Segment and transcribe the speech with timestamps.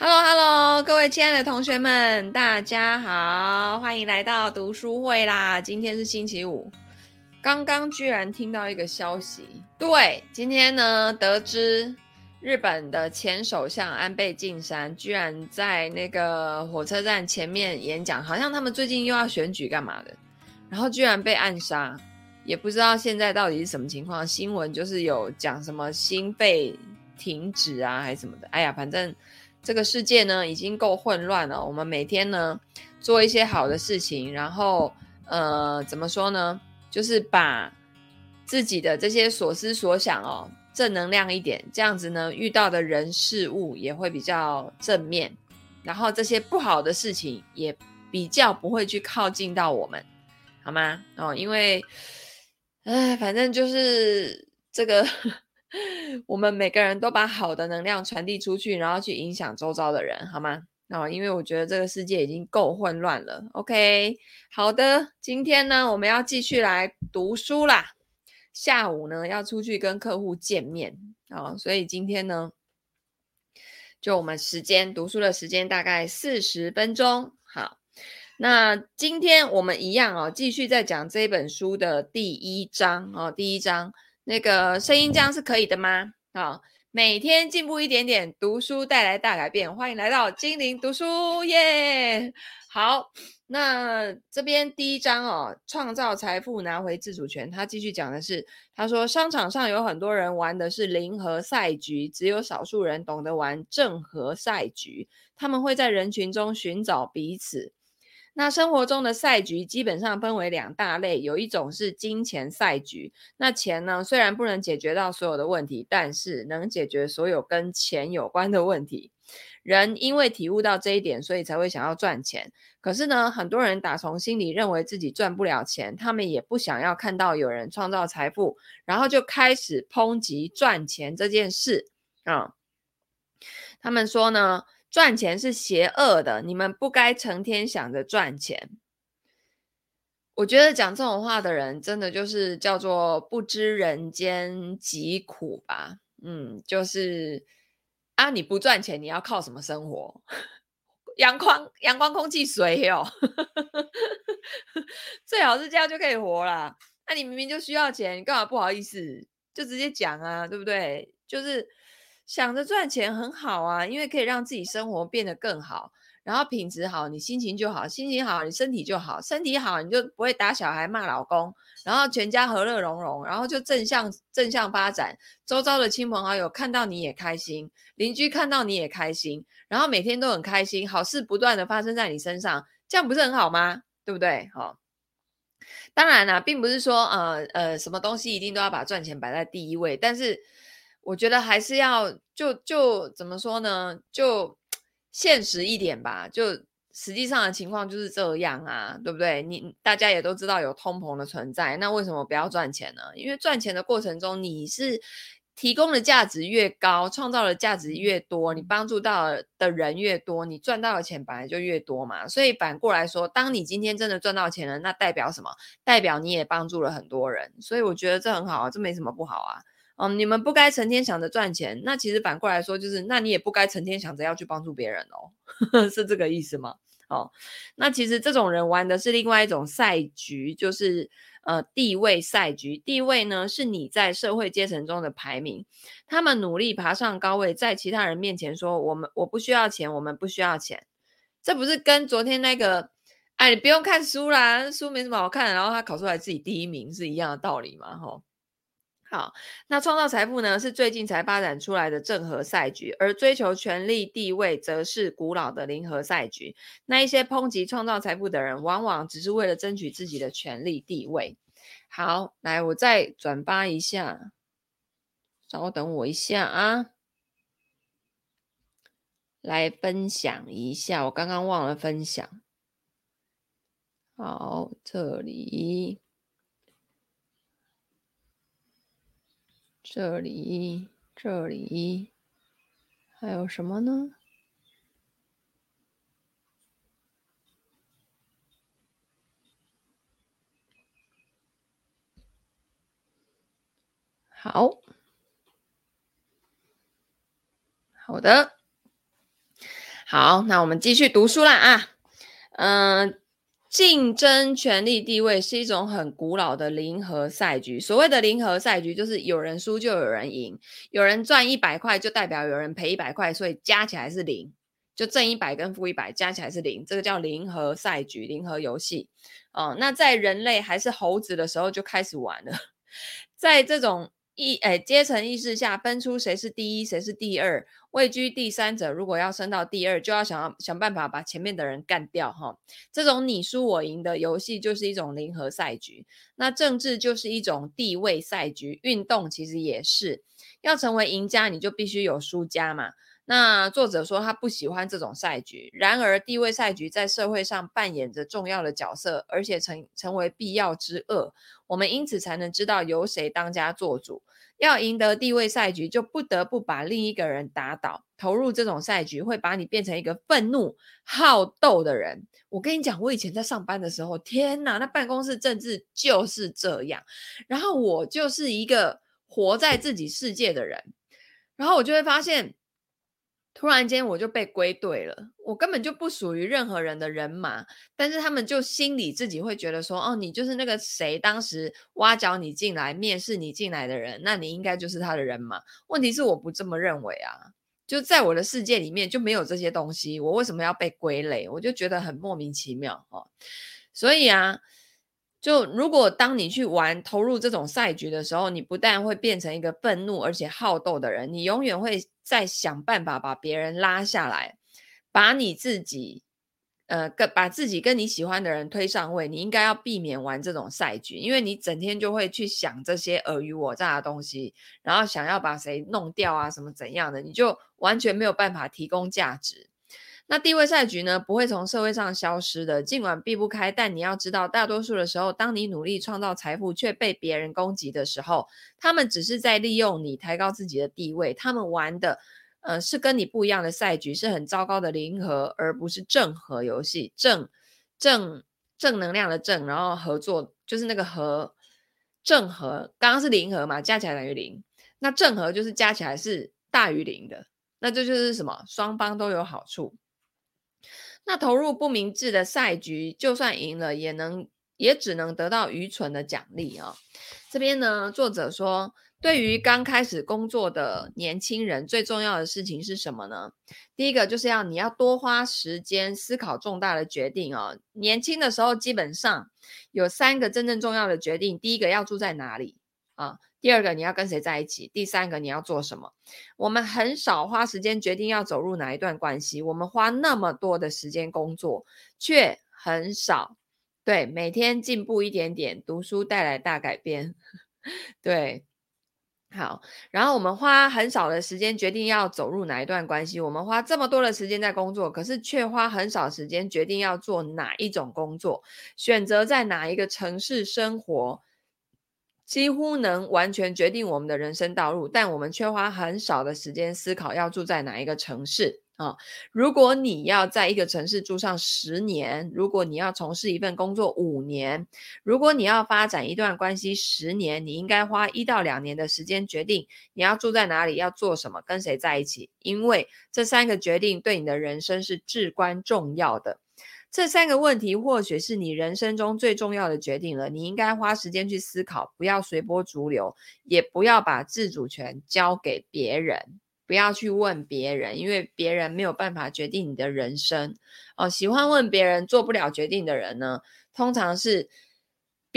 [0.00, 5.60] Hello，Hello，各位亲爱的同学们，大家好，欢迎来到读书会啦！
[5.60, 6.70] 今天是星期五，
[7.42, 11.92] 刚刚居然听到一个消息，对，今天呢，得知
[12.40, 20.14] 日本的前首相安倍晋三居然在那个火车站前面演讲，好像他们最近又要选举干嘛的，
[20.70, 21.96] 然后居然被暗杀，
[22.44, 24.24] 也不知道现在到底是什么情况。
[24.24, 26.72] 新闻就是有讲什么心肺
[27.16, 28.46] 停止啊，还是什么的。
[28.52, 29.12] 哎呀，反正。
[29.68, 31.62] 这个世界呢，已经够混乱了。
[31.62, 32.58] 我们每天呢，
[33.02, 34.90] 做一些好的事情，然后
[35.26, 36.58] 呃，怎么说呢？
[36.90, 37.70] 就是把
[38.46, 45.30] 自己的这些所思所想哦，正能量一点，这样子呢，遇到的人事物也会比较正面，
[45.82, 47.76] 然后这些不好的事情也
[48.10, 50.02] 比较不会去靠近到我们，
[50.64, 51.04] 好吗？
[51.16, 51.84] 哦，因为，
[52.84, 55.06] 哎，反正就是这个。
[56.26, 60.62] 我们每个人都把好的能量传递出去，然后去影响周遭的人，好吗？
[60.88, 63.46] 哦，因为我觉得这个世界已经够混乱了。
[63.52, 64.16] OK，
[64.50, 67.92] 好的，今天呢，我们要继续来读书啦。
[68.54, 70.96] 下午呢，要出去跟客户见面
[71.28, 72.52] 啊，所以今天呢，
[74.00, 77.32] 就我们时间读书的时间大概四十分钟。
[77.44, 77.76] 好，
[78.38, 83.92] 那今天我们一样哦，继续在讲这本书的第一章哦，第一章。
[84.28, 86.12] 那个声音这样是可以的吗？
[86.32, 89.74] 啊、每天进步一点点，读书带来大改变。
[89.74, 92.30] 欢迎来到精灵读书耶！
[92.70, 93.06] 好，
[93.46, 97.50] 那这边第一章哦，创造财富，拿回自主权。
[97.50, 105.08] 他继续讲的是，他说商场上有很多人玩的是零和赛局，只有少数人懂得玩正和赛局。
[105.36, 107.72] 他们会在人群中寻找彼此。
[108.38, 113.12] 那生活中的赛局基本上分为两大类，有一种是金钱赛局。
[113.36, 119.10] 那钱呢，虽然不能解决到所有的问题，但是能解决所有跟钱有关的问题。
[119.64, 122.52] 人因为体悟到这一点，所以才会想要赚钱。
[122.80, 131.90] 可是呢，很多人打从心里认为自己赚不了钱，他们也不想要看到有人创造财富，然后就开始抨击赚钱这件事
[132.22, 132.54] 啊、
[133.80, 138.70] 他们说呢，赚钱是邪恶的，你们不该成天想着赚钱。
[140.34, 145.98] 我觉得讲这种话的人，真的就是叫做不知人间疾苦吧。
[146.24, 147.44] 嗯，就是
[148.14, 150.22] 啊，你不赚钱，你要靠什么生活？
[151.18, 153.04] 阳光、阳光、空气、水哦，
[155.26, 156.76] 最好是这样就可以活了。
[157.08, 159.26] 那你明明就需要钱，你干嘛不好意思？
[159.52, 161.12] 就直接讲啊，对不对？
[161.26, 161.68] 就是。
[162.28, 165.90] 想着赚钱很好啊，因为可以让自己生活变得更好，
[166.22, 171.52] 然后品质好，你心情就好，心情好，你身体就好，身体好，你就不会打小孩、骂老公，
[171.84, 183.84] 然后全家和乐融融，然后就正向正向发展，周遭的亲朋好友看到你也开心，邻居看到你也开心，然后每天都很开心，好事不断的发生在你身上，这样不是很好吗？
[184.04, 184.50] 对不对？
[184.52, 184.78] 好，
[185.94, 190.38] 当然啦，并不是说呃呃什么东西一定都要把赚钱摆在第一位，但是。
[191.08, 193.98] 我觉得还是要就就怎么说呢？
[194.12, 194.58] 就
[195.10, 196.28] 现实一点吧。
[196.28, 196.52] 就
[196.92, 199.42] 实际上的情况就是这样啊，对不对？
[199.42, 203.02] 你大家也都知道有通膨的存在，那为什么不要赚钱呢？
[203.14, 205.00] 因为赚钱的过程中，你是
[205.56, 212.28] 提供的价值越高，创造的价值越多，你帮助到的人越多，你赚到的钱本来就越多嘛。
[212.28, 215.52] 所以反过来说，当你今天真的赚到钱了，那代表什么？
[215.84, 217.54] 代表你也帮助了很多人。
[217.62, 219.62] 所以我觉得这很好啊，这没什么不好啊。
[219.98, 225.34] 嗯，你们不该成天想着赚钱，那其实反过来说就是，那你也不该成天想着要去帮助别人哦，
[225.90, 226.76] 是这个意思吗？
[227.08, 227.32] 哦，
[227.74, 231.10] 那其实这种人玩的是另外一种赛局，就是
[231.42, 232.76] 呃地位赛局。
[232.76, 235.64] 地位呢，是你在社会阶层中的排名，
[236.06, 240.86] 他们努力爬上高位，在其他人面前说我们我不需要钱，我们不需要钱，
[241.42, 242.90] 这不是跟昨天那个
[243.36, 247.96] 哎，你不用看书啦，书没什么好看，然后他考出来自己第一名是一样的道理嘛？
[247.96, 248.22] 吼。
[249.10, 249.32] 好，
[249.68, 256.54] 那创造财富呢，是最近才发展出来的正和赛局，而追求权力地位则是古老的零和赛局。
[256.84, 261.38] 那一些抨击创造财富的人，往往只是为了争取自己的权力地位。
[261.88, 264.30] 好，来，我再转发一下，
[265.48, 266.90] 稍等我一下啊，
[269.40, 272.28] 来分享一下，我刚刚忘了分享。
[274.16, 276.07] 好，这里。
[279.90, 280.86] 这里，
[281.16, 282.12] 这里
[283.08, 284.10] 还有什么呢？
[294.28, 294.78] 好，
[297.94, 298.52] 好的，
[300.06, 301.88] 好，那我们继续读书啦啊，
[302.52, 303.18] 嗯、
[303.68, 307.78] 竞争权力地位是一种很古老的零和赛局。
[307.78, 310.58] 所谓的零和赛局，就是有人输就有人赢，
[310.90, 314.52] 有人赚一百块就代表有人赔一百块，所以加起来是零，
[314.96, 319.08] 就正一百跟负一百加起来是零，这个叫零和赛局、零和游戏。
[319.52, 322.52] 哦、那在人类还是猴子的时候就开始玩了，
[323.36, 324.10] 在这种。
[324.38, 332.56] 意诶，阶层意识下分出谁是第一，谁是第二，位居第三者，如果要升到第二，就要想要想办法把前面的人干掉哈。
[332.92, 336.06] 这种你输我赢的游戏就是一种零和赛局。
[336.36, 340.22] 那政治就是一种地位赛局，运动其实也是。
[340.60, 342.90] 要成为赢家，你就必须有输家嘛。
[343.30, 351.34] 那作者说他不喜欢这种赛局，然而地位赛局在社会上扮演着重要的角色，而且成成为必要之恶。
[351.66, 354.22] 我们因此才能知道由谁当家做主。
[354.56, 358.06] 要赢得地位赛局，就不得不把另一个人打倒。
[358.16, 362.26] 投入这种赛局，会把你变成一个愤怒、好斗的人。
[362.48, 367.02] 我跟你讲，我以前在上班的时候，天哪，那办公室政治就是这样。
[367.46, 370.82] 然后我就是一个活在自己世界的人，
[371.56, 372.54] 然后我就会发现。
[373.58, 377.66] 突然间我就被归队了，我根本就不属于任何人的人马，
[377.96, 385.60] 但是他们就心里自己会觉得说，哦，你就是那个谁，当时挖角你进来、面试你进来的人，那你应该就是他的人马。
[385.88, 387.50] 问题是我不这么认为啊，
[387.84, 391.48] 就在我的世界里面就没有这些东西，我为什么要被归类？
[391.48, 393.26] 我就觉得很莫名其妙哦。
[393.92, 394.60] 所以啊。
[395.40, 404.56] 就如果当你去玩投入这种赛局的时候，你不但会变成一个愤怒而且好斗的人，你永远会在想办法把别人拉下来，
[405.12, 406.24] 把你自己，
[406.86, 409.28] 呃，跟把自己跟你喜欢的人推上位。
[409.28, 414.52] 你应该要避免玩这种赛局，因为你整天就会去想这些尔虞我诈的东西，
[414.82, 419.70] 然后想要把谁弄掉啊，什么怎样的，你就完全没有办法提供价值。
[420.30, 428.46] 那地位赛局呢，不会从社会上消失的，尽管避不开，但你要知道，大多数的时候，当你努力创造财富却被别人攻击的时候，
[428.78, 431.32] 他们只是在利用你抬高自己的地位。
[431.32, 432.18] 他们玩的，
[432.60, 437.10] 呃，是跟你不一样的赛局，是很糟糕的零和，而不是正和游戏。
[437.16, 437.48] 正
[437.98, 438.44] 正
[438.76, 441.54] 正能量的正，然后合作就是那个和
[442.22, 444.62] 正和，刚刚是零和嘛，加起来等于零。
[444.98, 447.46] 那正和就是加起来是大于零的，
[447.78, 448.62] 那这就是什么？
[448.66, 449.94] 双方都有好处。
[451.28, 454.48] 那投入不明智的赛局，就算赢了，也能
[454.78, 456.96] 也只能得到愚蠢的奖励啊、
[457.52, 463.52] 这边呢，作者说，对于刚开始工作的年轻人，最重要的事情是什么呢？
[463.94, 467.78] 第一个就是要你要多花时间思考重大的决定哦。
[467.92, 469.50] 年轻的时候，基本上
[469.90, 471.58] 有三个真正重要的决定。
[471.58, 472.78] 第一个要住在哪里
[473.16, 473.36] 啊？
[473.60, 474.88] 第二个你要跟谁在一起？
[474.94, 476.12] 第三个你要做什么？
[476.56, 481.84] 我们很少花时间决定要走入哪一段关系，我们花那么多的时间工作，
[482.18, 483.56] 却很少
[484.04, 485.82] 对每天进步一点点。
[485.84, 487.34] 读书带来大改变，
[488.22, 488.64] 对，
[489.50, 489.82] 好。
[490.12, 498.62] 然后我们花很少的时间决定要走入哪一段关系，我们花这么多的时间在工作，可是却花很少时间决定要做哪一种工作，
[498.96, 501.42] 选择在哪一个城市生活。
[502.48, 509.14] 几乎能完全决定我们的人生道路，但我们却花很少的时间思考要住在哪一个城市啊。
[509.52, 514.86] 如果你要在一个城市住上十年，如果你要从事一份工作五年，
[515.22, 526.58] 如果你要发展一段关系十年，你应该花一到两年的时间决定你要住在哪里，要做什么，跟谁在一起，因为这三个决定对你的人生是至关重要的。
[527.10, 533.34] 这三个问题或许是你人生中最重要的决定了，你应该花时间去思考，不要随波逐流，
[533.64, 540.76] 也不要把自主权交给别人，不要去问别人，因为别人没有办法决定你的人生。
[541.16, 543.60] 哦，喜欢问别人做不了决定的人呢，
[543.94, 544.68] 通常是。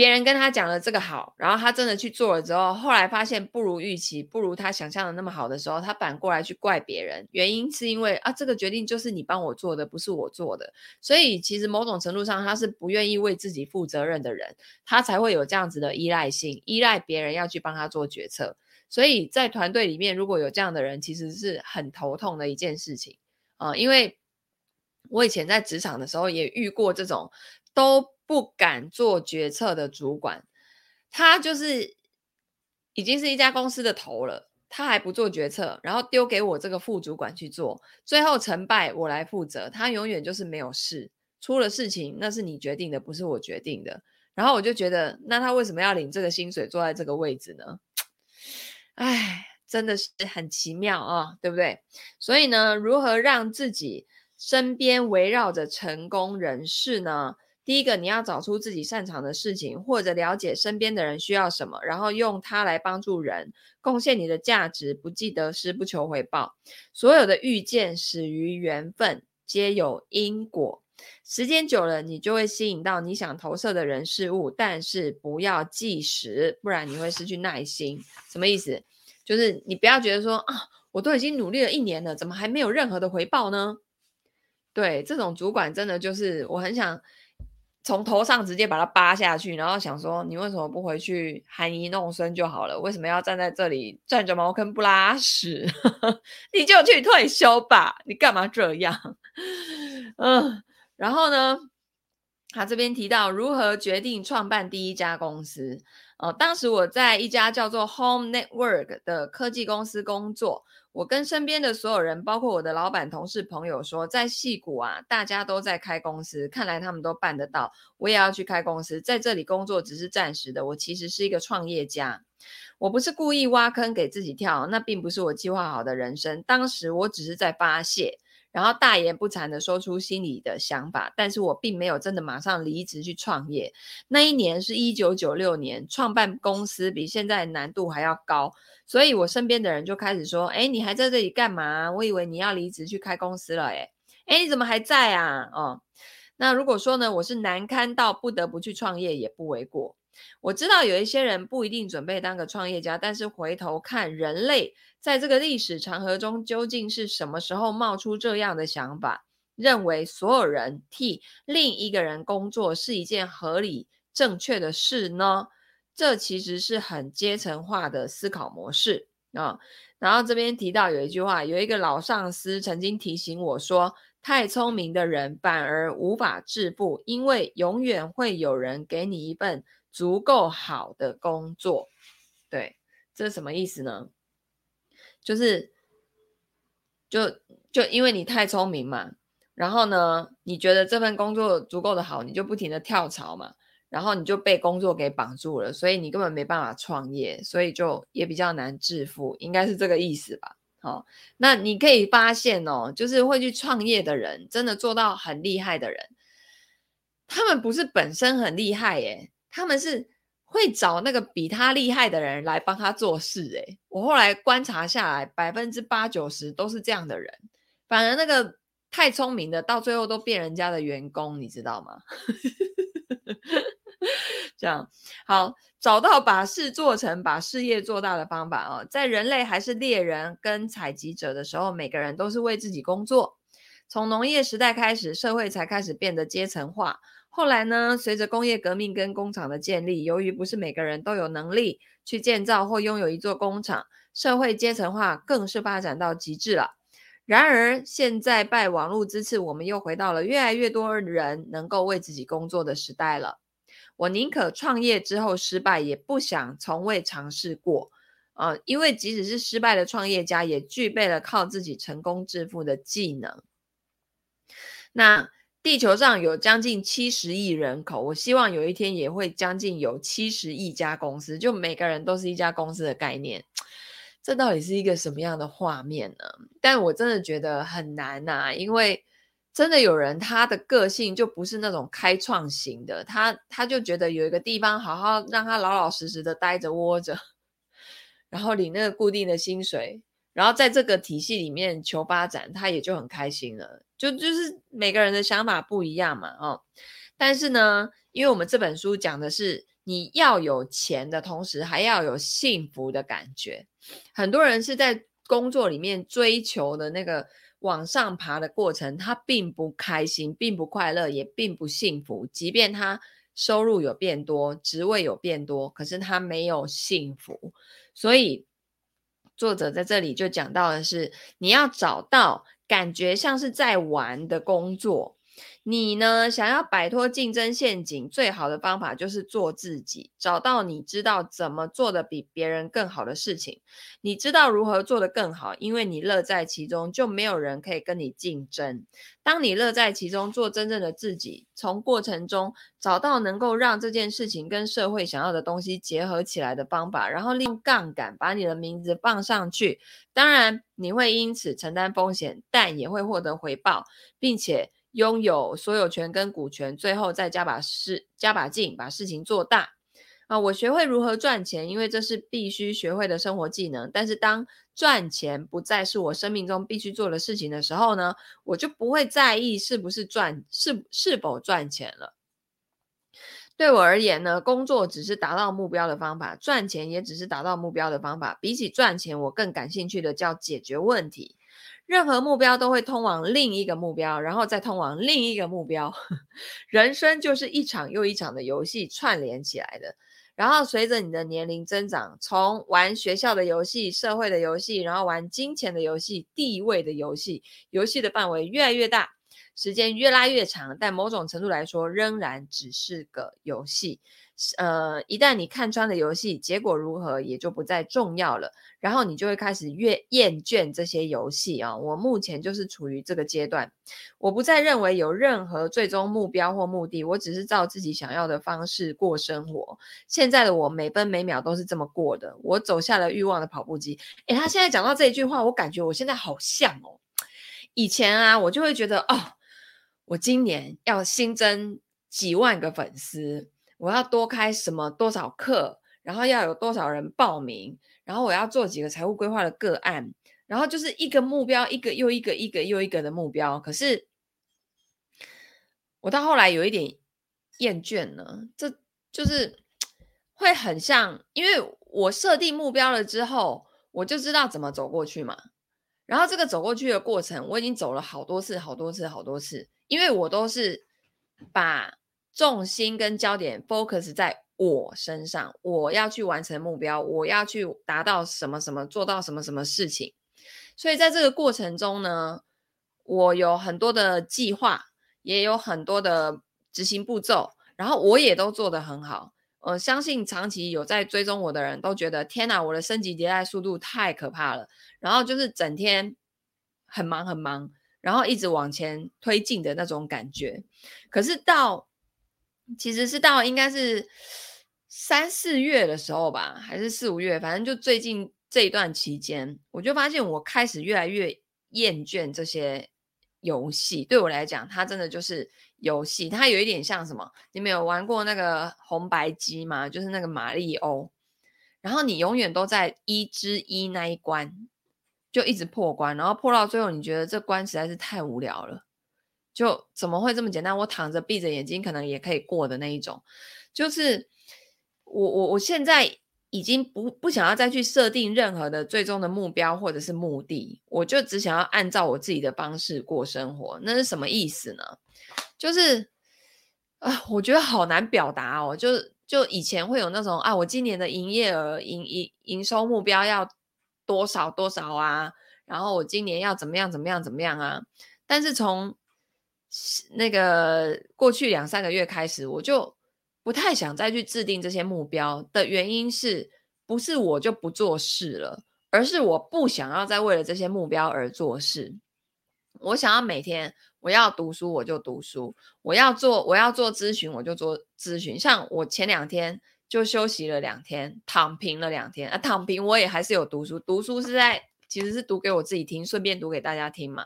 [0.01, 7.27] 别人跟他讲了这个好，然后他真的去做了之后，后来发现不如预期，不如他想象的那么好的时候，他反过来去怪别人。
[7.33, 10.73] 原因是因为啊，这个决定就是你帮我做的，不是我做的。
[11.01, 14.55] 所以其实某种程度上，他是不愿意为自己负责任的人，
[14.87, 18.57] 他才会有这样子的依赖性，依赖别人要去帮他做决策。
[18.89, 23.17] 所以在团队里面，如果有这样的人，其实是很头痛的一件事情
[23.57, 23.75] 啊。
[23.75, 24.17] 因为
[25.11, 27.29] 我以前在职场的时候也遇过这种
[27.75, 28.03] 都。
[28.31, 30.45] 不敢做决策的主管，
[31.09, 31.97] 他就是
[32.93, 41.11] 已经是一家公司的头了，他还不做决策，然后丢给我这个副主管去做，最后成败我来负责，他永远就是没有事，
[41.41, 44.01] 出了事情那是你决定的，不是我决定的。
[44.33, 47.81] 然后我就觉得，那他为什么要领这个薪水，坐在这个位置呢？
[48.95, 51.81] 哎，真的是很奇妙啊，对不对？
[52.17, 54.07] 所以呢，如何让自己
[54.37, 57.35] 身边围绕着成功人士呢？
[57.71, 66.57] 第一个，你要找出自己擅长的事情，或者了解身边的人需要什么，然后用它来帮助人，贡献你的价值，不计得失，不求回报。
[66.91, 70.83] 所有的遇见始于缘分，皆有因果。
[71.23, 78.01] 时间久了，你就会吸引到你想投射的人事物，但是不要计时，不然你会失去耐心。
[78.29, 78.83] 什么意思？
[79.23, 80.55] 就是你不要觉得说啊，
[80.91, 83.77] 我都已经努力了一年了，怎么还没有任何的回报呢？
[84.73, 87.01] 对，这种主管真的就是我很想。
[87.83, 92.79] 从头上直接把它扒下去，然后想说，你为什么不回去含饴弄孙就好了？
[92.79, 95.67] 为什么要站在这里占着茅坑不拉屎？
[96.53, 97.95] 你就去退休吧！
[98.05, 98.95] 你干嘛这样？
[100.17, 100.63] 嗯，
[100.95, 101.57] 然后呢，
[102.49, 105.79] 他这边提到如何决定创办第一家公司。
[106.19, 110.63] 哦，当时我在一家叫做 Home Network 的科技公司工作。
[110.93, 118.99] 我跟身边的所有人，包括我的老板、同事、朋友说，在戏谷啊，大家都在开公司，看来他们都办得到，我也要去开公司。
[119.01, 122.21] 在这里工作只是暂时的，我其实是一个创业家，
[122.77, 126.43] 我不是故意挖坑给自己跳，那并不是我计划好的人生。
[126.43, 128.19] 当时我只是在发泄。
[128.51, 133.73] 然后大言不惭地说出心里的想法，但是我并没有真的马上离职去创业。
[134.09, 138.53] 那一年是一九九六年，创办公司比现在难度还要高，
[138.85, 141.89] 所以我身边的人就开始说：“哎，你还在这里干嘛？
[141.91, 143.89] 我以为你要离职去开公司了。”哎，
[144.25, 145.49] 哎，你怎么还在啊？
[145.53, 145.81] 哦，
[146.37, 149.95] 那如果说呢，我是难堪到不得不去创业，也不为过。
[150.41, 159.25] 我知道有一些人不一定准备当个创业家，但是回头看人类在这个历史长河中，究竟是什么时候冒出这样的想法，
[159.55, 165.47] 认为所有人替另一个人工作是一件合理正确的事呢？
[165.93, 169.59] 这其实是很阶层化的思考模式啊。
[169.99, 181.89] 然后这边提到有一句话，有一个老上司曾经提醒我说：“太聪明的人反而无法致富，因为永远会有人给你一份。”足够好的工作，
[182.49, 182.77] 对，
[183.13, 184.09] 这是什么意思呢？
[185.23, 185.71] 就是，
[187.09, 187.39] 就
[187.71, 189.11] 就因为你太聪明嘛，
[189.53, 193.53] 然后呢，你觉得这份工作足够的好，你就不停的跳槽嘛，
[193.89, 200.57] 然后你就被工作给绑住了，所以你根本没办法创业，所以就也比较难致富，应该是这个意思吧？
[200.79, 201.05] 好、
[201.37, 206.09] 那你可以发现哦，就是会去创业的人，真的做到很厉害的人，
[207.27, 209.29] 他们不是本身很厉害耶。
[209.51, 210.09] 他们是
[210.43, 217.33] 会找那个比他厉害的人来帮他做事，诶，我后来观察下来，百分之八九十都是这样的人，
[217.87, 218.55] 反而那个
[218.89, 221.99] 太聪明的，到最后都变人家的员工，你知道吗？
[224.57, 224.89] 这样
[225.25, 228.85] 好，找到把事做成、把事业做大的方法哦。
[228.89, 233.37] 在人类还是猎人跟采集者的时候，每个人都是为自己工作。
[233.87, 236.99] 从农业时代开始，社会才开始变得阶层化。
[237.33, 246.75] 后来呢，随着工业革命跟工厂的建立，由于不是每个人都有能力去建造或拥有一座工厂，社会阶层化更是发展到极致了。
[247.25, 253.39] 然而，现在拜网络之赐，我们又回到了越来越多人能够为自己工作的时代了。
[253.95, 257.91] 我宁可创业之后失败，也不想从未尝试过。
[258.33, 263.41] 呃，因为即使是失败的创业家，也具备了靠自己成功致富的技能。
[264.91, 265.29] 那。
[265.63, 273.43] 地球上有将近七十亿人口，我希望有一天也会将近有七十亿家公司，就每个人都是一家公司的概念。
[274.23, 276.25] 这到底是一个什么样的画面呢？
[276.59, 279.03] 但我真的觉得很难呐，因为
[279.53, 287.15] 真的有人他的个性就不是那种开创型的，他他就觉得有一个地方好好让他老老实实的待着窝着，
[288.29, 290.01] 然后领那个固定的薪水。
[290.33, 293.83] 然后在这个体系里面求发展，他也就很开心了。
[294.01, 296.59] 就就是每个人的想法不一样嘛，哦。
[297.15, 303.67] 但是呢，因为我们这本书讲的是你要有钱的同时，还要有幸福的感觉。
[304.11, 307.27] 很多人是在工作里面追求的那个
[307.59, 312.27] 往上爬的过程，他并不开心，并不快乐，也并不幸福。
[312.33, 312.99] 即便他
[313.35, 317.53] 收入有变多，职位有变多，可是他没有幸福，
[317.93, 318.47] 所以。
[319.37, 325.17] 作者在这里就讲到的是，你要找到感觉像是在玩的工作，
[325.63, 333.61] 你呢，想要摆脱竞争陷阱，最好的方法就是做自己，找到你知道怎么做的比别人更好的事情。
[334.01, 338.83] 你知道如何做得更好，因为你乐在其中，就没有人可以跟你竞争。
[339.21, 349.79] 当你乐在其中，做真正的自己，从过程中找到能够让这件事情跟社会想要的东西结合起来的方法，然后利用杠杆把你的名字放上去。
[350.11, 353.85] 当然，你会因此承担风险，但也会获得回报，
[354.17, 354.71] 并且。
[354.91, 359.69] 拥有所有权跟股权，最后再加把事加把劲，把事情做大
[360.27, 360.39] 啊！
[360.39, 363.89] 我学会如何赚钱，因为这是必须学会的生活技能。
[363.93, 372.15] 但是当赚钱不再是我生命中必须做的事情的时候呢，我就不会在意是不是赚是是否赚钱了。
[373.57, 378.39] 对我而言呢，工作只是达到目标的方法，赚钱也只是达到目标的方法。
[378.41, 381.35] 比起赚钱，我更感兴趣的叫解决问题。
[381.91, 385.93] 任何目标都会通往另一个目标，然后再通往另一个目标。
[386.69, 389.93] 人生就是一场又一场的游戏串联起来的。
[390.33, 399.09] 然后随着你的年龄增长，从玩学校的游戏、社会的游戏，然后玩金钱的游戏、地位的游戏，游戏的范围越来越大，
[399.57, 403.99] 时间越拉越长，但某种程度来说，仍然只是个游戏。
[404.57, 408.51] 呃，一旦你看穿了游戏，结果如何也就不再重要了。
[408.79, 411.77] 然后你就会开始越厌倦这些游戏啊。
[411.77, 413.71] 我目前就是处于这个阶段，
[414.17, 419.77] 我不再认为有任何最终目标或目的，我只是照自己想要的方式过生活。
[420.07, 422.35] 现在的我每分每秒都是这么过的。
[422.41, 423.99] 我走下了欲望的跑步机。
[424.25, 426.99] 诶，他现在讲到这一句话，我感觉我现在好像哦，
[427.75, 429.33] 以前啊，我就会觉得哦，
[430.05, 431.79] 我今年要新增
[432.09, 433.49] 几万个粉丝。
[433.81, 440.13] 我要多开什么多少课，然后要有多少人报名，然后我要做几个财务规划的个案，
[440.45, 443.59] 然后就是一个目标，一个又一个，一个又一个的目标。
[443.59, 444.05] 可是
[446.01, 446.95] 我到后来有一点
[447.57, 448.69] 厌倦了，这
[449.11, 449.57] 就是
[450.35, 455.35] 会很像，因为我设定目标了之后，我就知道怎么走过去嘛。
[456.05, 460.85] 然后这个走过去的过程，我已经走了好多次，好多次，好多次，因为我都是
[461.51, 461.97] 把。
[462.33, 470.13] 重心跟焦点 focus 在我身上，我要去完成目标，我要去达到什么什么，做到什么什么事情。
[470.75, 472.41] 所以在这个过程中呢，
[473.03, 474.85] 我有很多的计划，
[475.21, 479.33] 也有很多的执行步骤，然后我也都做得很好。
[479.59, 484.67] 呃，相信长期有在追踪我的人都觉得，天哪，我的升级迭代速度太可怕了。
[484.99, 486.15] 然后就是整天
[486.85, 490.63] 很忙很忙，然后一直往前推进的那种感觉。
[491.11, 491.87] 可是到
[492.77, 494.07] 其实是到应该是
[494.87, 501.37] 三四月的时候吧，还是四五月，反正就最近这一段期间，我就发现我开始越来越
[501.69, 502.89] 厌倦这些
[503.39, 504.03] 游戏。
[504.05, 507.31] 对我来讲，它真的就是游戏，它有一点像什么？
[507.51, 509.87] 你们有玩过那个红白机吗？
[509.87, 511.11] 就是那个马里欧，
[511.81, 514.67] 然后你永远都在一之一那一关，
[515.31, 518.85] 就一直破关，然后破到最后，你觉得这关实在是太无聊了。
[519.53, 520.77] 就怎么会这么简单？
[520.77, 523.21] 我躺着闭着眼睛可能也可以过的那一种，
[523.73, 524.29] 就是
[525.03, 526.17] 我我我现在
[526.49, 533.79] 已经不不想要再去设定任何的最终的目标或者是目的，我就只想要按照我自己的方式过生活。
[533.83, 534.83] 那是什么意思呢？
[535.57, 536.09] 就是
[536.99, 538.75] 啊，我觉得好难表达哦。
[538.75, 538.89] 就
[539.25, 543.47] 就以前会有那种啊，我今年的营业额、营营营收目标要
[544.05, 545.31] 多少多少啊，
[545.65, 547.81] 然后我今年要怎么样怎么样怎么样啊，
[548.27, 548.97] 但是从
[550.11, 552.95] 那个过去两三个月开始，我就
[553.43, 556.49] 不太想再去制定这些目标的原因是，
[556.85, 561.95] 不是我就不做事了，而是我不想要再为了这些目标而做事。
[562.79, 568.39] 我想要每天我要读书我就读书，我要做我要做咨询我就做咨询。
[568.39, 577.25] 像我前两天就休息了两天，躺平了两天啊，躺平我也还是有读书，读书是在其实是读给我自己听，顺便读给大家听嘛。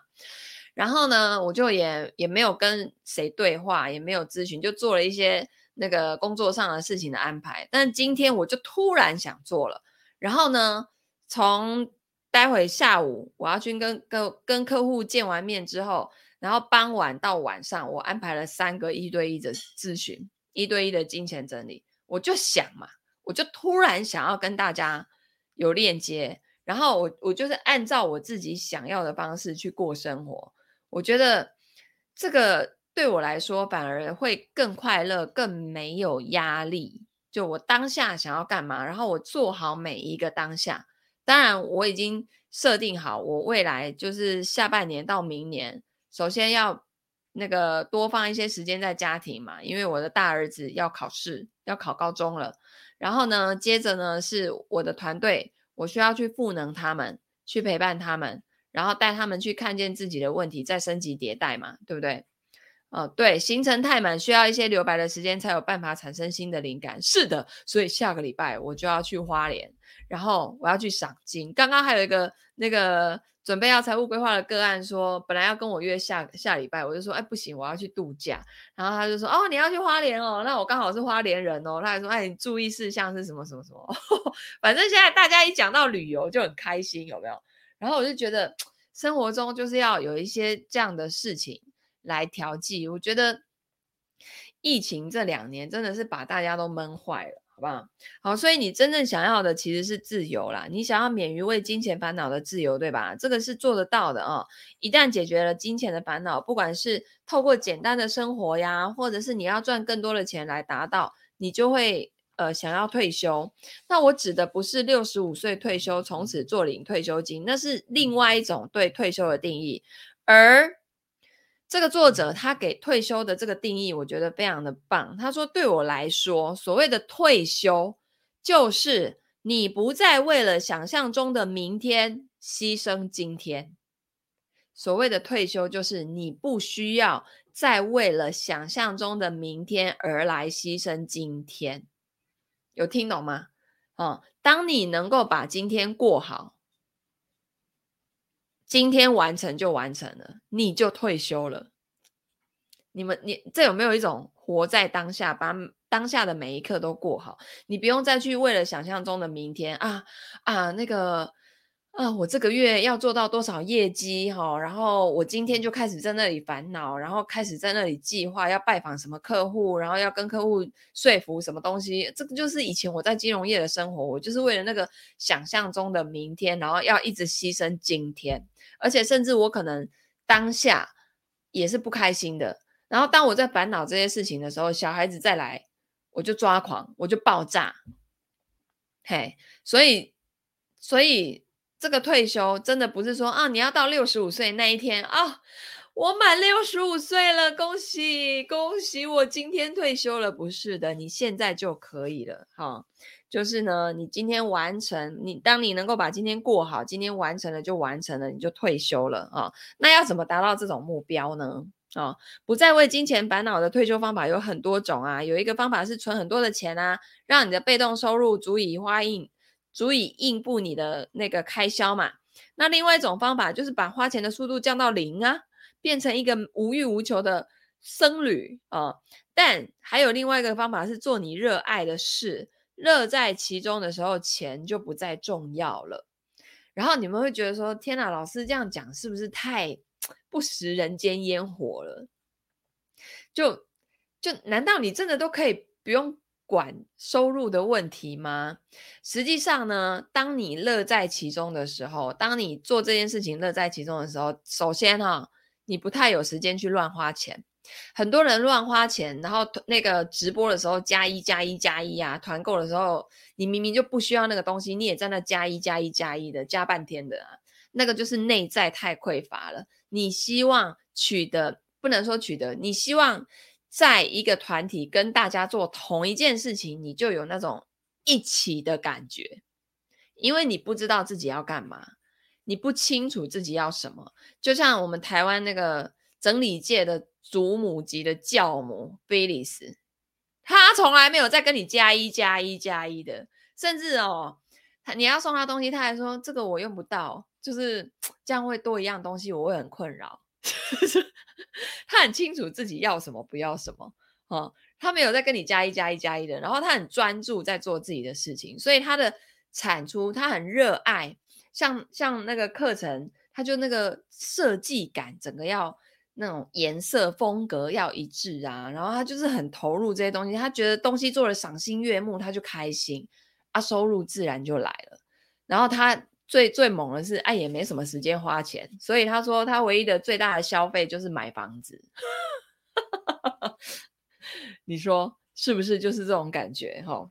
[0.75, 7.67] 然后呢，我就也也没有跟谁对话，也没有咨询，就做了一些那个工作上的事情的安排。
[7.71, 9.81] 但今天我就突然想做了。
[10.19, 10.89] 然后呢，
[11.27, 11.89] 从
[12.29, 21.85] 待会下午我要去跟跟跟客户见完面之后，然后傍晚到晚上，我安排了三个一对一的咨询，一对一的金钱整理。
[22.07, 22.89] 我就想嘛，
[23.23, 25.07] 我就突然想要跟大家
[25.53, 30.51] 有链接，然后我我就是按照我自己想要的方式去过生活。
[30.89, 31.53] 我觉得
[32.15, 37.01] 这个对我来说反而会更快乐，更没有压力。
[37.31, 40.87] 就我当下想要干嘛，然后我做好每一个当下。
[41.25, 46.85] 当然，我已经设定好，我未来就是下半年到明年，首先要
[47.33, 52.53] 那个多放一些时间在家庭嘛，因为我的大儿子要考试，要考高中了。
[52.97, 58.41] 然后呢，接着呢是我的团队，我需要去赋能他们，去陪伴他们，
[58.75, 62.25] 然后带他们去看见自己的问题，再升级迭代嘛，对不对？
[62.89, 67.01] 哦，对，行程太满，需要一些留白的时间，才有办法产生新的灵感。
[67.01, 69.73] 是的，所以下个礼拜我就要去花莲，
[70.09, 71.53] 然后我要去赏金。
[71.53, 73.21] 刚刚还有一个那个。
[73.45, 78.43] 准备要财务规划的个案说，本来要跟我约下下礼拜，我就说，哎，不行，我要去度假。
[78.75, 81.79] 然后他就说，哦，你要去花莲哦，那我刚好是花莲人哦。
[81.79, 83.87] 他还说，哎，你注意事项是什么什么什么。
[84.59, 87.35] 反正现在大家一讲到旅游就很开心，有没有？
[87.79, 88.55] 然后我就觉得
[88.93, 91.61] 生活中就是要有一些这样的事情
[92.01, 92.87] 来调剂。
[92.87, 93.41] 我觉得
[94.61, 97.41] 疫情这两年真的是把大家都闷坏了。
[97.57, 97.87] 好不好？
[98.21, 100.67] 好，所以你真正想要的其实是自由啦。
[100.69, 103.15] 你想要免于为金钱烦恼的自由，对吧？
[103.15, 104.43] 这个是做得到的啊、
[104.81, 113.51] 一旦解决了金钱的烦恼，不管是透过简单的生活呀，或者是你要赚更多的钱来达到，你就会呃想要退休。
[113.87, 119.83] 那我指的不是六十五岁退休，从此坐领退休金，那是另外一种对退休的定义，
[120.25, 120.77] 而。
[121.67, 125.17] 这个作者他给退休的这个定义，我觉得非常的棒。
[125.17, 127.97] 他说：“对我来说，所谓的退休，
[128.43, 133.75] 就是你不再为了想象中的明天牺牲今天。
[134.75, 141.87] 所谓的退休，就是你不需要再为了想象中的明天而来牺牲今天。
[142.75, 143.47] 有听懂吗？
[143.95, 146.55] 哦，当你能够把今天过好。”
[148.67, 151.67] 今天完成就完成了，你就退休了。
[152.91, 155.53] 你们，你这有没有一种活在当下，把
[155.87, 157.37] 当下的每一刻都过好？
[157.67, 160.03] 你不用再去为了想象中的明天啊
[160.43, 161.34] 啊那个。
[161.95, 164.59] 啊，我这个月要做到多少业绩哈？
[164.59, 172.11] 然后我今天就开始在那里烦恼，然后开始在那里计划要拜访什么客户，然后要跟客户说服什么东西。
[172.13, 178.45] 这个就是以前我在金融业的生活，我就是为了那个想象中的明天，然后要一直牺牲今天，
[178.77, 179.87] 而且甚至我可能
[180.25, 180.89] 当下
[181.51, 182.59] 也是不开心的。
[182.89, 185.65] 然后当我在烦恼这些事情的时候，小孩子再来，
[186.11, 187.73] 我就抓狂，我就爆炸。
[189.01, 190.13] 嘿，所以，
[190.77, 191.44] 所以。
[191.79, 195.41] 这个退休真的不是说啊，你要到六十五岁那一天啊，
[195.93, 200.31] 我满六十五岁了，恭喜恭喜，我今天退休了。
[200.31, 202.85] 不是的，你现在就可以了哈、
[203.29, 211.65] 就是呢，你今天完成，你当你能够把今天过好，今天完成了就完成了，你就退休了啊、那要怎么达到这种目标呢？
[211.93, 215.23] 啊、不再为金钱烦恼的退休方法有很多种啊。
[215.23, 219.29] 有一个方法是存很多的钱啊，让你的被动收入足以花应。
[219.75, 222.13] 足以应付你的那个开销嘛？
[222.55, 225.41] 那另外一种方法就是把花钱的速度降到零啊，
[225.81, 227.49] 变成一个无欲无求的
[227.81, 228.95] 僧侣啊。
[229.33, 236.07] 但还有另外一个方法是做你热爱的事，乐在其中的时候，钱就不再重要了。
[236.73, 239.77] 然后你们会觉得说：“天哪，老师这样讲是不是太
[240.29, 242.07] 不食人间烟火了？”
[243.33, 243.65] 就
[244.21, 246.17] 就难道你真的都可以不用？
[246.45, 248.59] 管收入的问题吗？
[249.03, 255.29] 实际上呢，当你乐在其中的时候，当你做这件事情乐在其中的时候，首先哈、
[255.65, 257.43] 你不太有时间去乱花钱。
[257.95, 269.65] 很多人乱花钱，然后那个直播的时候加一加一加一啊，团购的时候你明明就不需要那个东西，你也在那加一加一加一的加半天的啊，那个就是内在太匮乏了。
[269.89, 273.25] 你希望取得，不能说取得，你希望。
[273.75, 277.67] 在一个团体跟大家做同一件事情，你就有那种
[278.05, 279.43] 一起的感觉，
[280.13, 281.85] 因为你不知道自己要干嘛，
[282.45, 284.13] 你不清楚自己要什么。
[284.39, 289.77] 就像我们台湾那个整理界的祖母级的教母菲利斯，
[290.41, 294.37] 他从来没有在跟你加一加一加一的，甚至哦，
[294.95, 297.91] 你要送他东西，他还说这个我用不到，就是
[298.23, 300.21] 这样会多一样东西，我会很困扰。
[301.87, 303.93] 他很清楚自己要什么，不要什么，
[304.27, 309.13] 哦，他没有在跟你加一加一加一的，然后他很专注在做自己的事情，所以他的
[309.51, 311.17] 产出他很热爱，
[311.53, 315.77] 像像那个课程，他就那个设计感，整个要
[316.15, 323.07] 那种颜色风格要一致啊，然后他就是很投入这些东西，他觉得东西做了赏心悦目，他就开心，
[323.51, 324.99] 啊，收入自然就来了，
[325.45, 326.07] 然后他。
[326.27, 331.81] 最最猛的是，哎，也没什么时间花钱，所以他说他唯一的最大的消费就是买房子。
[334.65, 336.83] 你说是不是就是这种感觉？
[336.85, 337.09] 哈，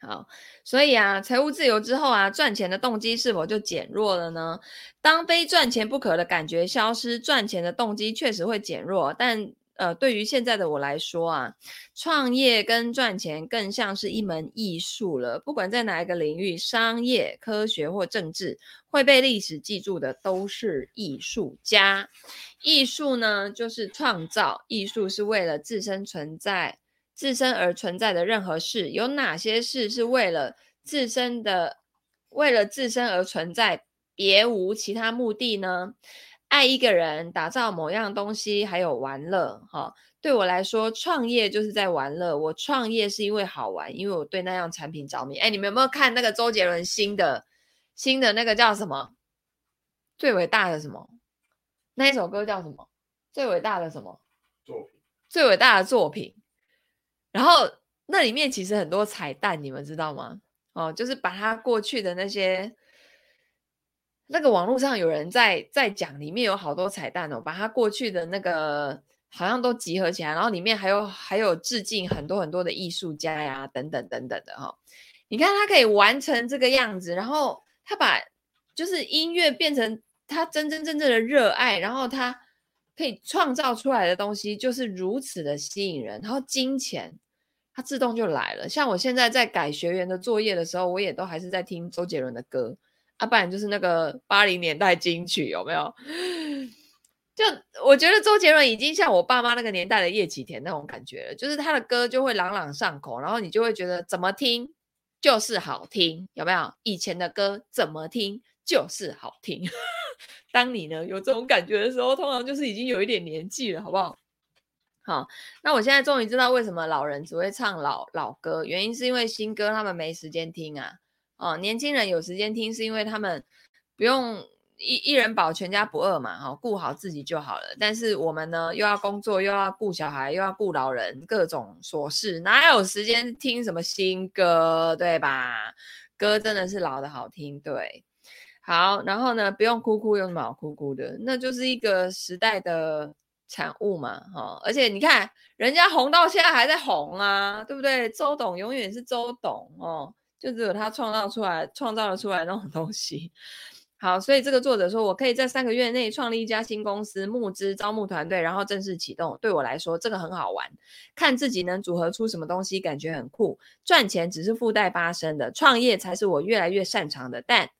[0.00, 0.26] 好，
[0.64, 4.58] 所以啊，财务自由之后啊，赚钱的动机是否就减弱了呢？
[5.00, 9.14] 当非赚钱不可的感觉消失，赚钱的动机确实会减弱。
[9.16, 11.54] 但呃，对于现在的我来说啊，
[11.94, 15.38] 创业跟赚钱更像是一门艺术了。
[15.38, 18.58] 不管在哪一个领域，商业、科学或政治，
[18.88, 22.08] 会被历史记住的都是艺术家。
[22.62, 26.78] 艺术呢，就是创造，艺术是为了自身存在。
[27.14, 31.76] 自身而存在的任何事，有哪些事是为了自身的，
[32.30, 33.84] 为了自身而存在，
[34.16, 35.94] 别无其他目的呢？
[36.54, 39.60] 爱一个人，打造某样东西，还有玩乐。
[39.68, 42.38] 哈，对我来说，创业就是在玩乐。
[42.38, 45.36] 我创业是因为好玩，因为我对那样产品着迷。
[45.36, 47.44] 哎，你们有没有看那个周杰伦新的
[47.96, 49.16] 新的那个叫什么？
[50.16, 51.10] 最伟大的什么？
[51.94, 52.88] 那一首歌叫什么？
[53.32, 54.20] 最伟大的什么
[54.64, 54.86] 作品？
[55.28, 56.36] 最伟大的作品。
[57.32, 57.68] 然后
[58.06, 60.40] 那里面其实很多彩蛋，你们知道吗？
[60.74, 62.72] 哦，就是把他过去的那些，
[64.26, 74.74] 那个网络上有人在在讲，里面有好多彩蛋哦，把他过去的那个好像都集合起来，然后里面还有还有致敬很多很多的艺术家呀，等等等等的哈、哦。
[75.28, 78.18] 你看他可以完成这个样子，然后他把
[78.74, 82.40] 就是音乐变成他真真正正的热爱，然后他
[82.96, 87.18] 可以创造出来的东西就是如此的吸引人，然后金钱。
[87.76, 88.68] 它自动就来了。
[88.68, 92.76] 像我现在在改学员的作业的时候，我也都还是在听周杰伦的歌，
[93.18, 95.94] 啊，不然就是那个八零年代金曲，有没有？
[97.34, 97.44] 就
[97.84, 104.72] 我觉得周杰伦已经像我爸妈那个年代的叶启田那种感觉了，就是他的歌就会朗朗上口，然后你就会觉得怎么听
[105.20, 106.72] 就是好听，有没有？
[106.84, 109.68] 以前的歌怎么听就是好听。
[110.52, 114.16] 当你呢有这种感觉的时候，通常就是已经有一点年纪了，好不好？
[115.02, 115.26] 好，
[115.62, 120.92] 那我现在终于知道为什么老人只会唱老老歌，原因是因为新歌他们没时间听啊。
[121.36, 123.42] 哦，年轻人有时间听，是因为他们
[123.96, 124.36] 不用
[124.76, 127.76] 一一人保全家不饿嘛，哈、顾好自己就好了。
[127.78, 135.74] 但是我们呢，又要工作，又要顾小孩，又要顾老人，各种琐事，哪有时间听什么新歌，对吧？
[136.16, 138.04] 歌真的是老的好听，对。
[138.60, 141.16] 好，然后呢，不用哭哭，有什么好哭哭的？
[141.20, 143.14] 那就是一个时代的。
[143.46, 148.10] 产物嘛，哈，而且你看，人家红到现在还在红啊，对不对？
[148.10, 150.12] 周董永远是周董哦，
[150.44, 153.32] 就只有他创造出来、创造了出来那种东西。
[153.96, 159.38] 好，所以这个作者说，我可以在三个月内创立一家新公司，募资、招募团队，然后正式启动。
[159.40, 160.70] 对我来说，这个很好玩，
[161.14, 163.58] 看自己能组合出什么东西，感觉很酷。
[163.82, 167.42] 赚钱只是附带发生的，创业才是我越来越擅长的。
[167.46, 167.70] 但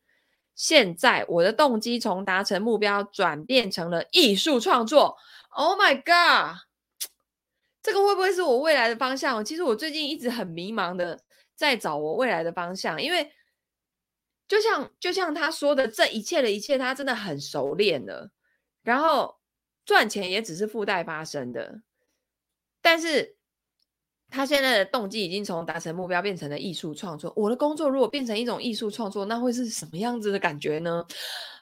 [0.54, 5.18] 现在我的动机从达成目标转变成了艺术创作。
[5.50, 6.62] Oh my god，
[7.82, 9.44] 这个会不会是我未来的方向？
[9.44, 11.20] 其实我最近一直很迷茫的
[11.54, 13.32] 在找我未来的方向，因为
[14.46, 18.30] 就像就像他说的，这一切的一切，他真的很熟练了。
[18.82, 19.36] 然后
[19.84, 21.80] 赚钱也只是附带发生的，
[22.82, 23.36] 但是
[24.28, 27.32] 他现在的动机已经从达成目标变成了艺术创作。
[27.36, 31.06] 我的工作如果变成一种艺术创作，那会是什么样子的感觉呢？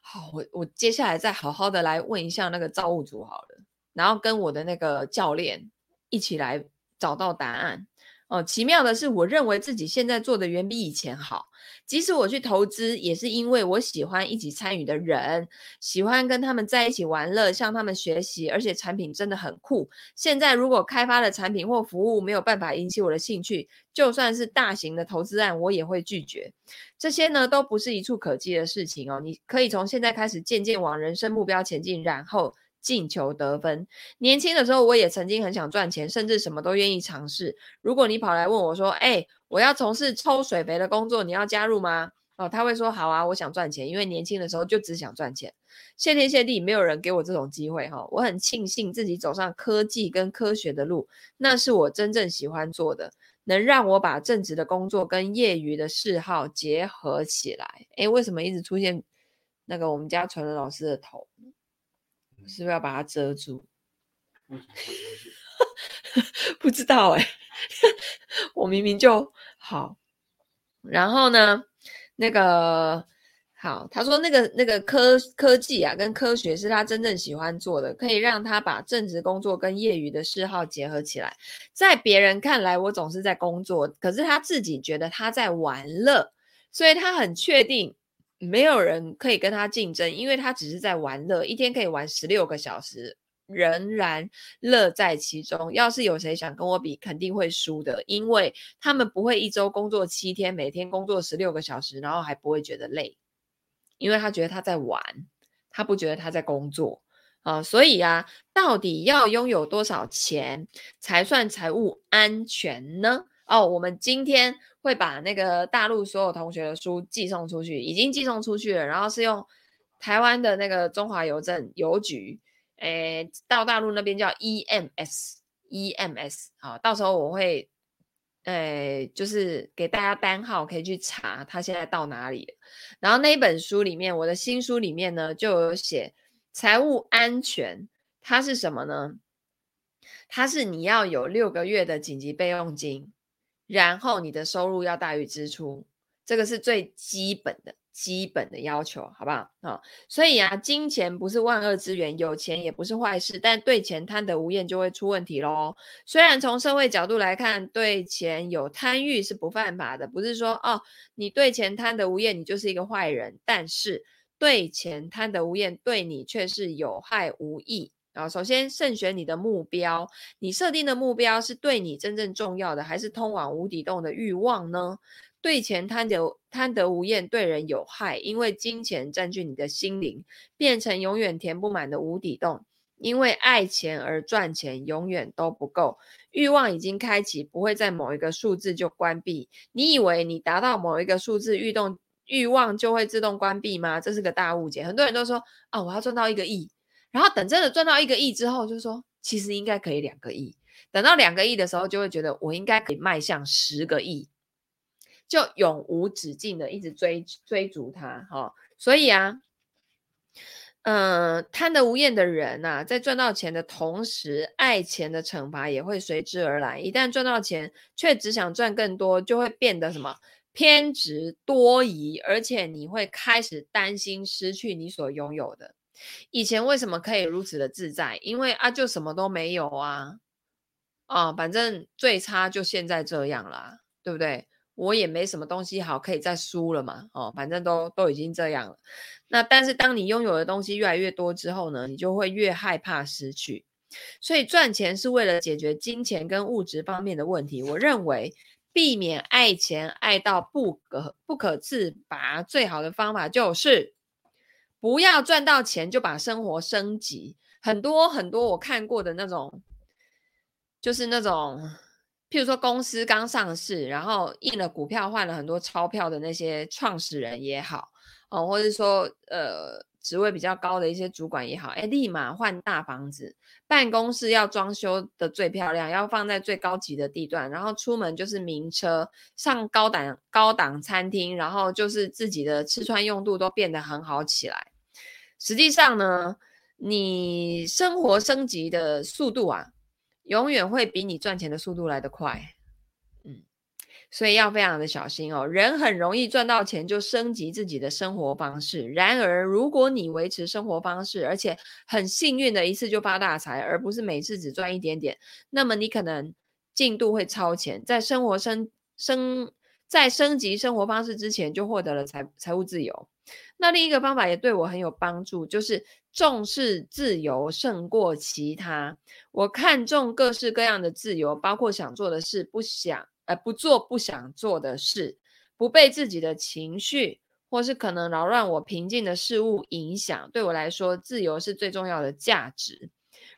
[0.00, 3.62] 好，我我接下来再好好的来问一下那个造物主好了。
[3.92, 5.70] 然后跟我的那个教练
[6.08, 6.64] 一起来
[6.98, 7.86] 找到答案
[8.32, 8.42] 哦。
[8.42, 11.46] 奇妙的是，我认为自己现在做的远比以前好。
[11.86, 15.46] 即使我去投资，也是因为我喜欢一起参与的人，
[15.78, 19.90] 喜欢跟他们在一起玩乐，向他们学习，而且产品真的很酷。
[20.16, 26.50] 现在如果开发的产品或服务没有办法引起我的兴趣，就算是大型的投资案，我也会拒绝。
[26.98, 29.20] 这些呢，都不是一蹴可及的事情哦。
[29.20, 32.54] 你可以从现在开始渐渐往人生目标前进，然后。
[32.82, 33.86] 进球得分。
[34.18, 37.56] 年轻的时候，我也曾经很想赚钱，甚至什么都愿意尝试。
[37.80, 45.52] 如果你跑来问我说：“哎，我要从事抽水肥的工作，你要加入吗？”哦，他会说：“好啊，我想赚钱，因为年轻的时候就只想赚钱。”
[45.96, 48.06] 谢天谢地，没有人给我这种机会哈。
[48.10, 53.12] 我很庆幸自己走上科技跟科学的路，那是我真正喜欢做的，
[53.44, 57.86] 能让我把正职的工作跟业余的嗜好结合起来。
[57.96, 59.02] 哎，为什么一直出现
[59.66, 61.28] 那个我们家传人老师的头？
[62.46, 63.64] 是不是要把它遮住？
[66.58, 67.28] 不知道哎、欸，
[68.54, 69.96] 我明明就好。
[70.82, 71.64] 然后呢，
[72.16, 73.06] 那个
[73.54, 81.34] 好，他说那个那个科科技啊，跟科学是他真正喜欢做的，可以让他把正职工作跟业余的嗜好结合起来。
[81.72, 86.32] 在别人看来，我总是在工作，可是他自己觉得他在玩乐，
[86.72, 87.94] 所以他很确定。
[88.44, 94.28] 没有人可以跟他竞争，因为他只是在玩乐，一天可以玩十六个小时，仍然
[94.58, 95.72] 乐在其中。
[95.72, 103.16] 要是有谁想跟我比，肯定会输的，因为他们不会一周工作七天，每天工作十六个小时，然后还不会觉得累，
[103.98, 105.00] 因为他觉得他在玩，
[105.70, 107.00] 他不觉得他在工作
[107.42, 107.62] 啊。
[107.62, 110.66] 所以啊，到底要拥有多少钱
[110.98, 113.26] 才算财务安全呢？
[113.46, 119.46] 哦，我们今天会把那个大陆所有同学的书寄送出去，已经寄送出去了，然后是用。
[120.04, 122.40] 台湾的那个中华邮政邮局，
[122.78, 125.28] 诶，到大陆那边叫 EMS，EMS，
[126.58, 127.70] 好，到时候我会，
[128.42, 132.56] 诶，就是给大家单号可以去查，他现在到哪里。
[132.98, 136.12] 然后那本书里面，我的新书里面呢，就有写
[136.50, 137.88] 财务安全，
[138.20, 139.14] 它是什么呢？
[140.26, 143.12] 它是你要有六个月的紧急备用金，
[143.72, 145.86] 然后你的收入要大于支出，
[146.26, 147.74] 这个是最基本的。
[147.92, 149.50] 基本的要求，好不好？
[149.60, 155.76] 啊、所以啊，金钱不是万恶之源，有钱也不是坏事，但对钱贪得无厌就会出问题喽。
[156.06, 160.80] 虽然从社会角度来看，对钱有贪欲是不犯法的，不是说哦，
[161.16, 163.38] 你对钱贪得无厌，你就是一个坏人。
[163.44, 164.02] 但是
[164.38, 174.98] 对钱贪得无厌，对你却是有害无益啊、首先，慎选你的目标，你设定的目标是对你真正重要的，还是通往无底洞的欲望呢？
[175.40, 180.24] 对钱贪得贪得无厌，对人有害，因为金钱占据你的心灵，
[180.56, 182.64] 变成永远填不满的无底洞。
[182.98, 185.98] 因为爱钱而赚钱，永远都不够。
[186.30, 189.48] 欲望已经开启，不会在某一个数字就关闭。
[189.72, 194.00] 你以为你达到某一个数字，欲动欲望就会自动关闭吗？
[194.00, 194.84] 这是个大误解。
[194.84, 196.70] 很多人都说啊，我要赚到一个亿，
[197.12, 200.56] 然后等真的赚到一个亿之后，就说其实应该可以两个亿。
[200.90, 204.28] 等到两个亿的时候，就会觉得我应该可以迈向十个亿。
[205.28, 209.40] 就永无止境的一直追追逐它，哈、哦，所以啊，
[210.82, 216.78] 嗯、贪得无厌的人呐、啊，在赚到钱的同时，爱钱的惩罚也会随之而来。
[216.78, 220.14] 一旦赚到钱，却只想赚更多，就会变得什么
[220.52, 225.74] 偏执多疑，而且你会开始担心失去你所拥有的。
[226.30, 228.18] 以前为什么可以如此的自在？
[228.22, 230.18] 因为啊，就什么都没有啊，
[231.06, 234.48] 啊、哦，反正最差就现在这样啦，对不对？
[234.74, 238.78] 我也没什么东西好可以再输了嘛，哦，反正都都已经这样了。
[239.28, 243.66] 那但是当你拥有的东西越来越多之后呢，你就会越害怕失去。
[244.22, 247.62] 所以赚钱是为了解决金钱跟物质方面的问题。
[247.62, 248.34] 我认为
[248.72, 253.92] 避免爱钱爱到不可不可自拔，最好的方法就是
[254.82, 257.36] 不要赚到钱就把生活升级。
[257.62, 259.62] 很多很多我看过的那种，
[260.80, 261.70] 就是那种。
[262.28, 267.90] 譬如说，公司刚上市，然后印了股票，换了很多钞票的那些创始人也好，
[268.30, 273.36] 哦，或者说，呃，职位比较高的一些主管也好，哎，立马换大房子，
[273.68, 284.71] 办公室要装修的最漂亮，要放在最高级的地段，然后出门就是名车，上高档高档餐厅，然后就是自己的吃穿用度都变得很好起来。
[285.42, 286.36] 实际上呢，
[286.76, 289.68] 你生活升级的速度啊。
[290.24, 292.54] 永远会比你赚钱的速度来得快，
[293.24, 293.42] 嗯，
[294.08, 295.44] 所以要非常的小心哦。
[295.44, 305.18] 人很容易赚到钱就升级自己的生活方式，然而如果你维持生活方式，而且很幸运的一次就发大财，而不是每次只赚一点点，
[305.50, 306.32] 那么你可能
[306.72, 309.50] 进度会超前，在生活升升
[309.92, 313.08] 在升级生活方式之前就获得了财财务自由。
[313.58, 315.84] 那另一个方法也对我很有帮助，就是。
[316.14, 318.98] 重视自由胜过其他。
[319.30, 325.16] 我看重各式各样的自由，包括想做的事，不想呃不做不想做的事，
[325.56, 330.30] 不被自己的情绪或是可能扰乱我平静的事物影响。
[330.32, 332.90] 对我来说，自由是最重要的价值。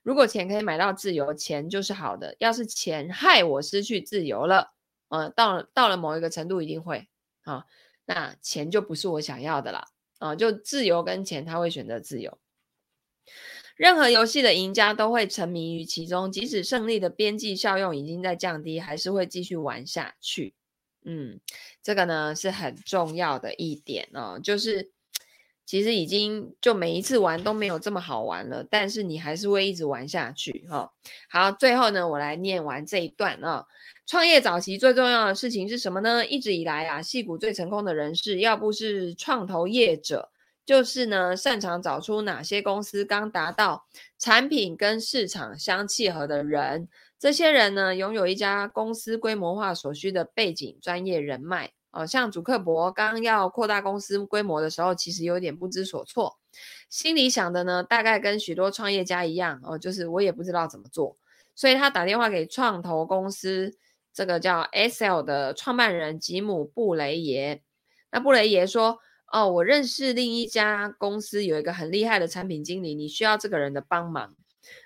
[0.02, 2.34] 如果钱可以买到自由，钱就是好的。
[2.40, 4.73] 要是钱害我失去自由了，
[5.08, 7.08] 呃，到了到了某一个程度一定会
[7.42, 7.66] 啊，
[8.06, 9.84] 那钱就不是我想要的了
[10.18, 10.34] 啊。
[10.34, 12.38] 就自由跟钱，他会选择自由。
[13.76, 20.54] 任何游戏的赢家都会沉迷于其中，即使胜利的边际效用已经在降低，还是会继续玩下去。
[21.04, 21.40] 嗯，
[21.82, 24.92] 这个呢是很重要的一点哦，就是
[25.66, 30.92] 其实已经就每一次玩都没有这么好玩了，但是你还是会一直玩下去哈、
[31.28, 33.66] 好，最后呢，我来念完这一段啊、
[34.06, 36.26] 创业早期最重要的事情是什么呢？
[36.26, 40.30] 一直以来啊，戏股最成功的人士，要不是创投业者。
[40.66, 43.84] 就是呢，擅长找出哪些公司刚达到
[44.18, 46.88] 产品跟市场相契合的人。
[47.18, 51.72] 这些人呢，拥有一家公司规模化所需的背景、专业人脉。
[51.90, 56.38] 哦，像祖克伯刚要扩大公司规模的时候，其实有点不知所措。
[56.88, 61.16] 心里想的呢，大概跟许多创业家一样哦，就是我也不知道怎么做，
[61.54, 63.76] 所以他打电话给创投公司，
[64.14, 67.62] 这个叫 S L 的创办人吉姆布雷耶。
[68.12, 69.00] 那布雷耶说
[69.32, 74.36] ：“哦，我认识另一家公司有一个很厉害的产品经理，你需要这个人的帮忙。”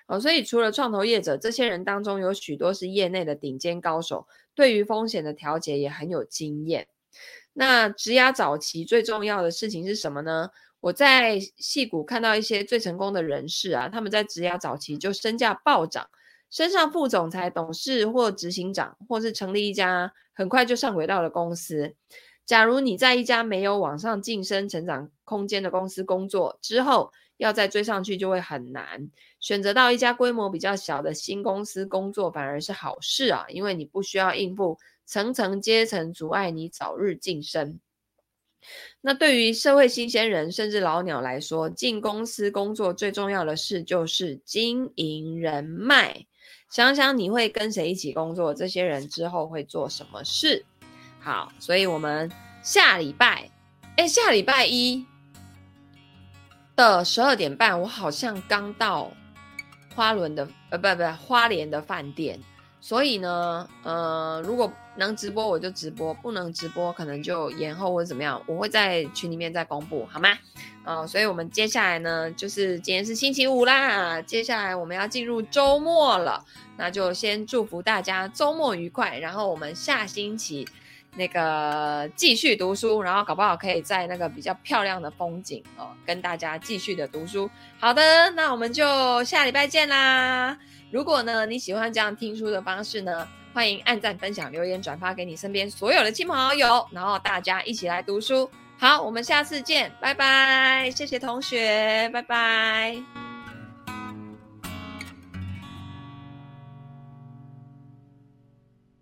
[0.07, 6.87] 哦，所以除了创投业者，这些人当中有许多是业内的顶尖高手，对于风险的调节也很有经验。
[7.53, 10.49] 那职涯早期最重要的事情是什么呢？
[10.81, 16.09] 我在戏谷看到一些最成功的人士啊，他们在职涯早期就身价暴涨，
[16.49, 21.95] 升上副总裁、董事或执行长，或是成立一家很快就上轨道的公司。
[22.45, 29.07] 假如你在一家没有往上晋升成长空间的公司工作之后，要再追上去就会很难。
[29.39, 37.79] 选择到一家规模比较小的新公司工作反而是好事啊，因为你不需要应付层层阶层阻碍你早日晋升。
[38.99, 46.25] 那对于社会新鲜人甚至老鸟来说，进公司工作最重要的事就是经营人脉。
[46.69, 50.65] 想想你会跟谁一起工作，这些人之后会做什么事。
[51.19, 53.49] 好，所以我们下礼拜，
[53.97, 55.03] 哎，下礼拜一
[56.75, 59.11] 的十二点半，我好像刚到
[59.95, 62.39] 花轮的，呃，不不，花莲的饭店。
[62.81, 70.29] 所以呢，呃，如果能直播我就直播，不能直播可能就延后或者怎么样，我会在群里面再公布，好吗？
[70.83, 76.45] 呃，所以我们接下来呢，就是今天是星期五啦，接下来我们要进入周末了，
[76.77, 80.67] 那就先祝福大家周末愉快，然后我们下星期。
[81.15, 87.49] 那个继续读书，然后搞不好可以在那个比较漂亮的风景哦，跟大家继续的读书。
[87.79, 90.55] 好的，那我们就下礼拜见啦。
[90.91, 98.49] 如果呢你喜欢这样听书的方式呢，欢迎按赞、分享、留言、转发给你身边所有的亲朋好友，然后大家一起来读书。
[98.77, 100.89] 好，我们下次见，拜拜。
[100.95, 103.28] 谢谢同学，拜拜。